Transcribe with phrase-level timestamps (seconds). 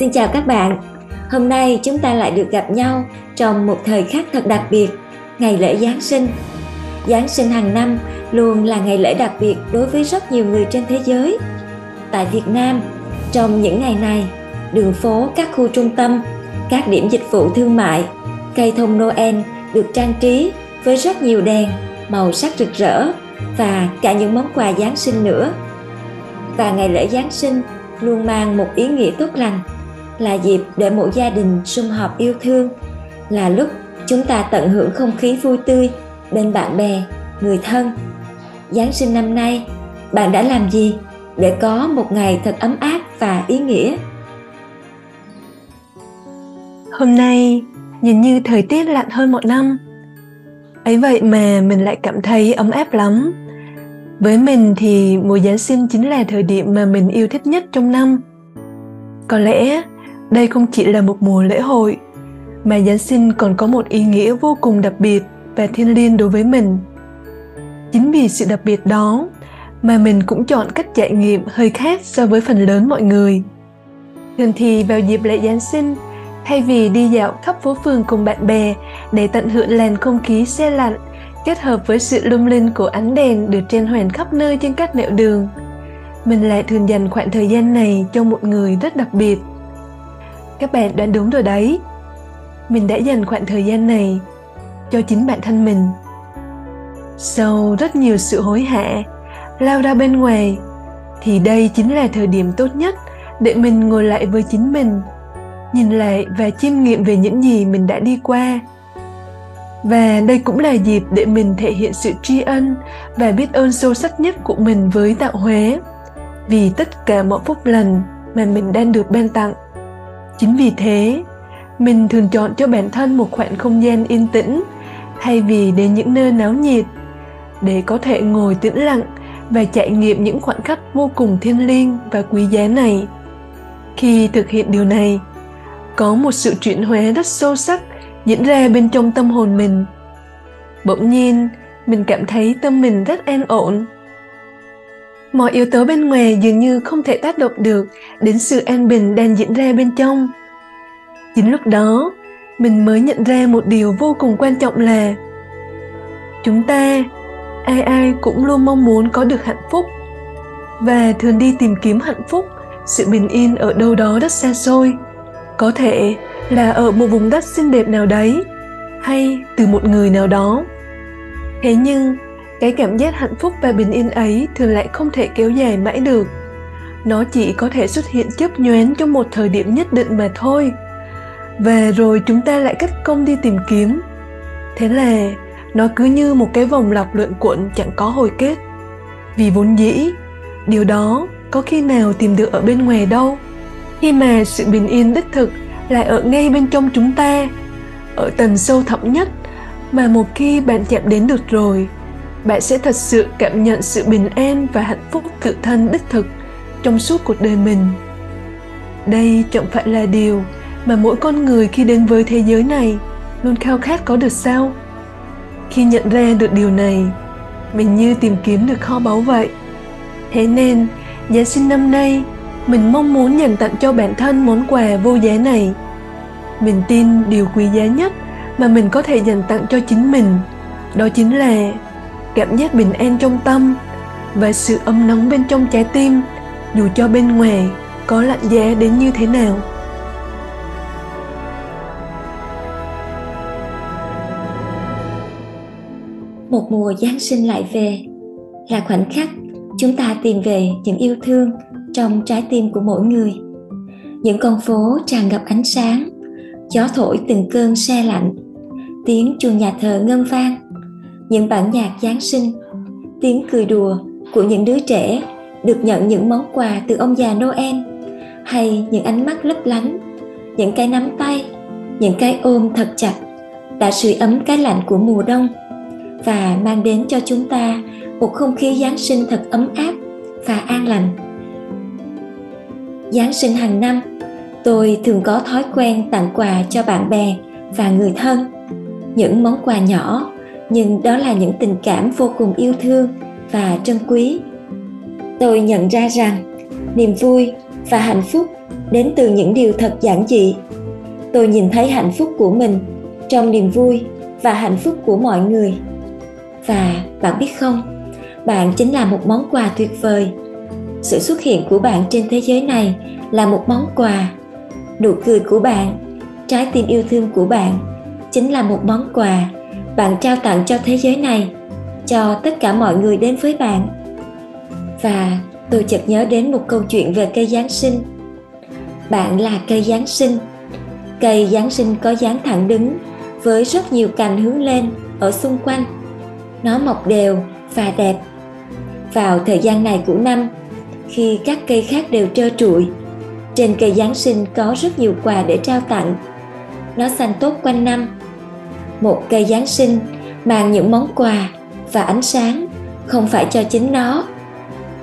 [0.00, 0.78] Xin chào các bạn.
[1.30, 3.04] Hôm nay chúng ta lại được gặp nhau
[3.36, 4.88] trong một thời khắc thật đặc biệt,
[5.38, 6.28] ngày lễ Giáng sinh.
[7.06, 7.98] Giáng sinh hàng năm
[8.32, 11.38] luôn là ngày lễ đặc biệt đối với rất nhiều người trên thế giới.
[12.10, 12.80] Tại Việt Nam,
[13.32, 14.24] trong những ngày này,
[14.72, 16.22] đường phố các khu trung tâm,
[16.70, 18.04] các điểm dịch vụ thương mại,
[18.56, 19.36] cây thông Noel
[19.74, 20.52] được trang trí
[20.84, 21.68] với rất nhiều đèn,
[22.08, 23.06] màu sắc rực rỡ
[23.56, 25.52] và cả những món quà Giáng sinh nữa.
[26.56, 27.62] Và ngày lễ Giáng sinh
[28.00, 29.60] luôn mang một ý nghĩa tốt lành
[30.20, 32.68] là dịp để mỗi gia đình sum họp yêu thương,
[33.28, 33.68] là lúc
[34.06, 35.90] chúng ta tận hưởng không khí vui tươi
[36.32, 37.02] bên bạn bè,
[37.40, 37.90] người thân.
[38.70, 39.66] Giáng sinh năm nay,
[40.12, 40.94] bạn đã làm gì
[41.36, 43.96] để có một ngày thật ấm áp và ý nghĩa?
[46.92, 47.62] Hôm nay,
[48.00, 49.78] nhìn như thời tiết lạnh hơn mọi năm.
[50.84, 53.32] Ấy vậy mà mình lại cảm thấy ấm áp lắm.
[54.20, 57.64] Với mình thì mùa giáng sinh chính là thời điểm mà mình yêu thích nhất
[57.72, 58.20] trong năm.
[59.28, 59.82] Có lẽ
[60.30, 61.96] đây không chỉ là một mùa lễ hội,
[62.64, 65.22] mà giáng sinh còn có một ý nghĩa vô cùng đặc biệt
[65.56, 66.78] và thiêng liêng đối với mình.
[67.92, 69.28] Chính vì sự đặc biệt đó
[69.82, 73.42] mà mình cũng chọn cách trải nghiệm hơi khác so với phần lớn mọi người.
[74.38, 75.94] Thường thì vào dịp lễ giáng sinh,
[76.44, 78.74] thay vì đi dạo khắp phố phường cùng bạn bè
[79.12, 80.96] để tận hưởng làn không khí xe lạnh
[81.44, 84.74] kết hợp với sự lung linh của ánh đèn được treo hoàn khắp nơi trên
[84.74, 85.48] các nẻo đường,
[86.24, 89.38] mình lại thường dành khoảng thời gian này cho một người rất đặc biệt
[90.60, 91.80] các bạn đoán đúng rồi đấy.
[92.68, 94.20] Mình đã dành khoảng thời gian này
[94.90, 95.88] cho chính bản thân mình.
[97.18, 99.02] Sau rất nhiều sự hối hả,
[99.58, 100.58] lao ra bên ngoài,
[101.22, 102.94] thì đây chính là thời điểm tốt nhất
[103.40, 105.02] để mình ngồi lại với chính mình,
[105.72, 108.60] nhìn lại và chiêm nghiệm về những gì mình đã đi qua.
[109.82, 112.76] Và đây cũng là dịp để mình thể hiện sự tri ân
[113.16, 115.78] và biết ơn sâu sắc nhất của mình với tạo hóa
[116.48, 118.02] vì tất cả mọi phúc lành
[118.34, 119.52] mà mình đang được ban tặng
[120.40, 121.22] chính vì thế,
[121.78, 124.62] mình thường chọn cho bản thân một khoảng không gian yên tĩnh,
[125.20, 126.84] thay vì đến những nơi náo nhiệt,
[127.60, 129.02] để có thể ngồi tĩnh lặng
[129.50, 133.06] và trải nghiệm những khoảnh khắc vô cùng thiêng liêng và quý giá này.
[133.96, 135.20] Khi thực hiện điều này,
[135.96, 137.82] có một sự chuyển hóa rất sâu sắc
[138.26, 139.84] diễn ra bên trong tâm hồn mình.
[140.84, 141.48] Bỗng nhiên,
[141.86, 143.86] mình cảm thấy tâm mình rất an ổn
[145.32, 147.86] mọi yếu tố bên ngoài dường như không thể tác động được
[148.20, 150.28] đến sự an bình đang diễn ra bên trong.
[151.34, 152.12] Chính lúc đó,
[152.58, 155.14] mình mới nhận ra một điều vô cùng quan trọng là
[156.44, 157.04] chúng ta,
[157.64, 159.86] ai ai cũng luôn mong muốn có được hạnh phúc.
[160.80, 162.46] Và thường đi tìm kiếm hạnh phúc,
[162.86, 164.92] sự bình yên ở đâu đó rất xa xôi.
[165.56, 166.16] Có thể
[166.50, 168.44] là ở một vùng đất xinh đẹp nào đấy,
[169.02, 170.64] hay từ một người nào đó.
[171.62, 172.16] Thế nhưng
[172.60, 175.76] cái cảm giác hạnh phúc và bình yên ấy thường lại không thể kéo dài
[175.76, 176.26] mãi được.
[177.04, 180.30] Nó chỉ có thể xuất hiện chớp nhoáng trong một thời điểm nhất định mà
[180.34, 180.72] thôi.
[181.58, 184.00] Và rồi chúng ta lại cất công đi tìm kiếm.
[184.76, 185.30] Thế là,
[185.74, 188.58] nó cứ như một cái vòng lặp luận quẩn chẳng có hồi kết.
[189.36, 190.10] Vì vốn dĩ,
[190.66, 193.38] điều đó có khi nào tìm được ở bên ngoài đâu.
[194.00, 195.50] Khi mà sự bình yên đích thực
[195.88, 197.48] lại ở ngay bên trong chúng ta,
[198.16, 199.28] ở tầng sâu thẳm nhất
[199.92, 201.88] mà một khi bạn chạm đến được rồi
[202.44, 206.02] bạn sẽ thật sự cảm nhận sự bình an và hạnh phúc tự thân đích
[206.10, 206.26] thực
[206.82, 207.86] trong suốt cuộc đời mình.
[209.06, 210.42] Đây chẳng phải là điều
[210.86, 212.98] mà mỗi con người khi đến với thế giới này
[213.42, 214.72] luôn khao khát có được sao?
[215.70, 217.04] Khi nhận ra được điều này,
[217.72, 219.50] mình như tìm kiếm được kho báu vậy.
[220.32, 220.86] Thế nên,
[221.30, 222.24] giáng sinh năm nay,
[222.66, 225.72] mình mong muốn dành tặng cho bản thân món quà vô giá này.
[226.60, 228.12] Mình tin điều quý giá nhất
[228.58, 230.38] mà mình có thể dành tặng cho chính mình,
[230.94, 231.72] đó chính là
[232.34, 233.74] cảm giác bình an trong tâm
[234.34, 236.20] và sự ấm nóng bên trong trái tim,
[236.76, 237.68] dù cho bên ngoài
[238.06, 239.58] có lạnh giá đến như thế nào.
[246.50, 248.00] Một mùa giáng sinh lại về,
[248.68, 249.28] là khoảnh khắc
[249.78, 251.50] chúng ta tìm về những yêu thương
[251.92, 253.32] trong trái tim của mỗi người.
[254.22, 256.08] Những con phố tràn ngập ánh sáng,
[256.70, 258.34] gió thổi từng cơn xe lạnh,
[259.06, 260.56] tiếng chuông nhà thờ ngân vang
[261.30, 262.52] những bản nhạc giáng sinh
[263.20, 263.98] tiếng cười đùa
[264.34, 265.22] của những đứa trẻ
[265.64, 267.74] được nhận những món quà từ ông già Noel
[268.44, 269.98] hay những ánh mắt lấp lánh,
[270.56, 271.44] những cái nắm tay,
[271.98, 273.12] những cái ôm thật chặt
[273.78, 275.48] đã sưởi ấm cái lạnh của mùa đông
[276.24, 277.82] và mang đến cho chúng ta
[278.20, 279.94] một không khí Giáng sinh thật ấm áp
[280.46, 281.08] và an lành.
[283.10, 284.00] Giáng sinh hàng năm,
[284.64, 287.36] tôi thường có thói quen tặng quà cho bạn bè
[287.76, 288.38] và người thân.
[289.14, 290.29] Những món quà nhỏ
[290.70, 293.08] nhưng đó là những tình cảm vô cùng yêu thương
[293.50, 294.40] và trân quý.
[295.40, 296.56] Tôi nhận ra rằng
[296.94, 297.52] niềm vui
[297.90, 298.46] và hạnh phúc
[298.90, 300.54] đến từ những điều thật giản dị.
[301.32, 302.78] Tôi nhìn thấy hạnh phúc của mình
[303.28, 304.04] trong niềm vui
[304.42, 305.74] và hạnh phúc của mọi người.
[306.66, 307.82] Và bạn biết không,
[308.44, 310.30] bạn chính là một món quà tuyệt vời
[311.02, 312.94] sự xuất hiện của bạn trên thế giới này
[313.30, 314.30] là một món quà
[315.00, 315.98] nụ cười của bạn
[316.46, 317.78] trái tim yêu thương của bạn
[318.30, 319.50] chính là một món quà
[319.96, 321.50] bạn trao tặng cho thế giới này,
[322.06, 323.88] cho tất cả mọi người đến với bạn.
[325.02, 325.38] Và
[325.70, 328.02] tôi chợt nhớ đến một câu chuyện về cây giáng sinh.
[329.10, 330.38] Bạn là cây giáng sinh.
[331.20, 332.98] Cây giáng sinh có dáng thẳng đứng,
[333.42, 334.90] với rất nhiều cành hướng lên
[335.20, 335.84] ở xung quanh.
[336.62, 337.38] Nó mọc đều
[337.74, 338.16] và đẹp.
[339.12, 340.48] Vào thời gian này của năm,
[341.08, 342.86] khi các cây khác đều trơ trụi,
[343.54, 346.16] trên cây giáng sinh có rất nhiều quà để trao tặng.
[346.96, 348.19] Nó xanh tốt quanh năm
[349.00, 349.98] một cây giáng sinh
[350.44, 351.48] mang những món quà
[351.92, 352.66] và ánh sáng
[353.06, 354.24] không phải cho chính nó.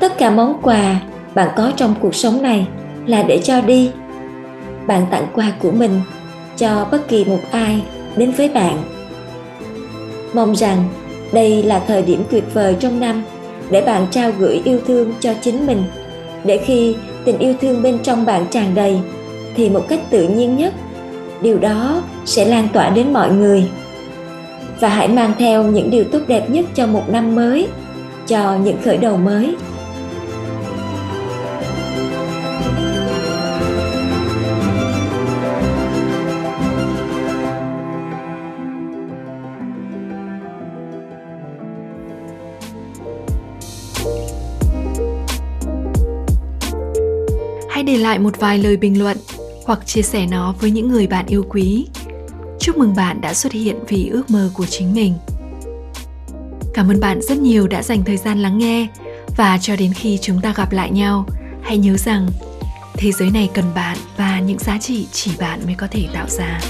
[0.00, 1.00] Tất cả món quà
[1.34, 2.66] bạn có trong cuộc sống này
[3.06, 3.90] là để cho đi.
[4.86, 6.00] Bạn tặng quà của mình
[6.56, 7.82] cho bất kỳ một ai
[8.16, 8.82] đến với bạn.
[10.34, 10.84] Mong rằng
[11.32, 13.22] đây là thời điểm tuyệt vời trong năm
[13.70, 15.82] để bạn trao gửi yêu thương cho chính mình,
[16.44, 18.98] để khi tình yêu thương bên trong bạn tràn đầy
[19.54, 20.74] thì một cách tự nhiên nhất,
[21.42, 23.68] điều đó sẽ lan tỏa đến mọi người
[24.80, 27.68] và hãy mang theo những điều tốt đẹp nhất cho một năm mới,
[28.26, 29.56] cho những khởi đầu mới
[47.80, 49.16] hãy để lại một vài lời bình luận
[49.66, 51.86] hoặc chia sẻ nó với những người bạn yêu quý.
[52.60, 55.14] Chúc mừng bạn đã xuất hiện vì ước mơ của chính mình.
[56.74, 58.86] Cảm ơn bạn rất nhiều đã dành thời gian lắng nghe
[59.36, 61.26] và cho đến khi chúng ta gặp lại nhau,
[61.62, 62.28] hãy nhớ rằng
[62.94, 66.26] thế giới này cần bạn và những giá trị chỉ bạn mới có thể tạo
[66.28, 66.60] ra.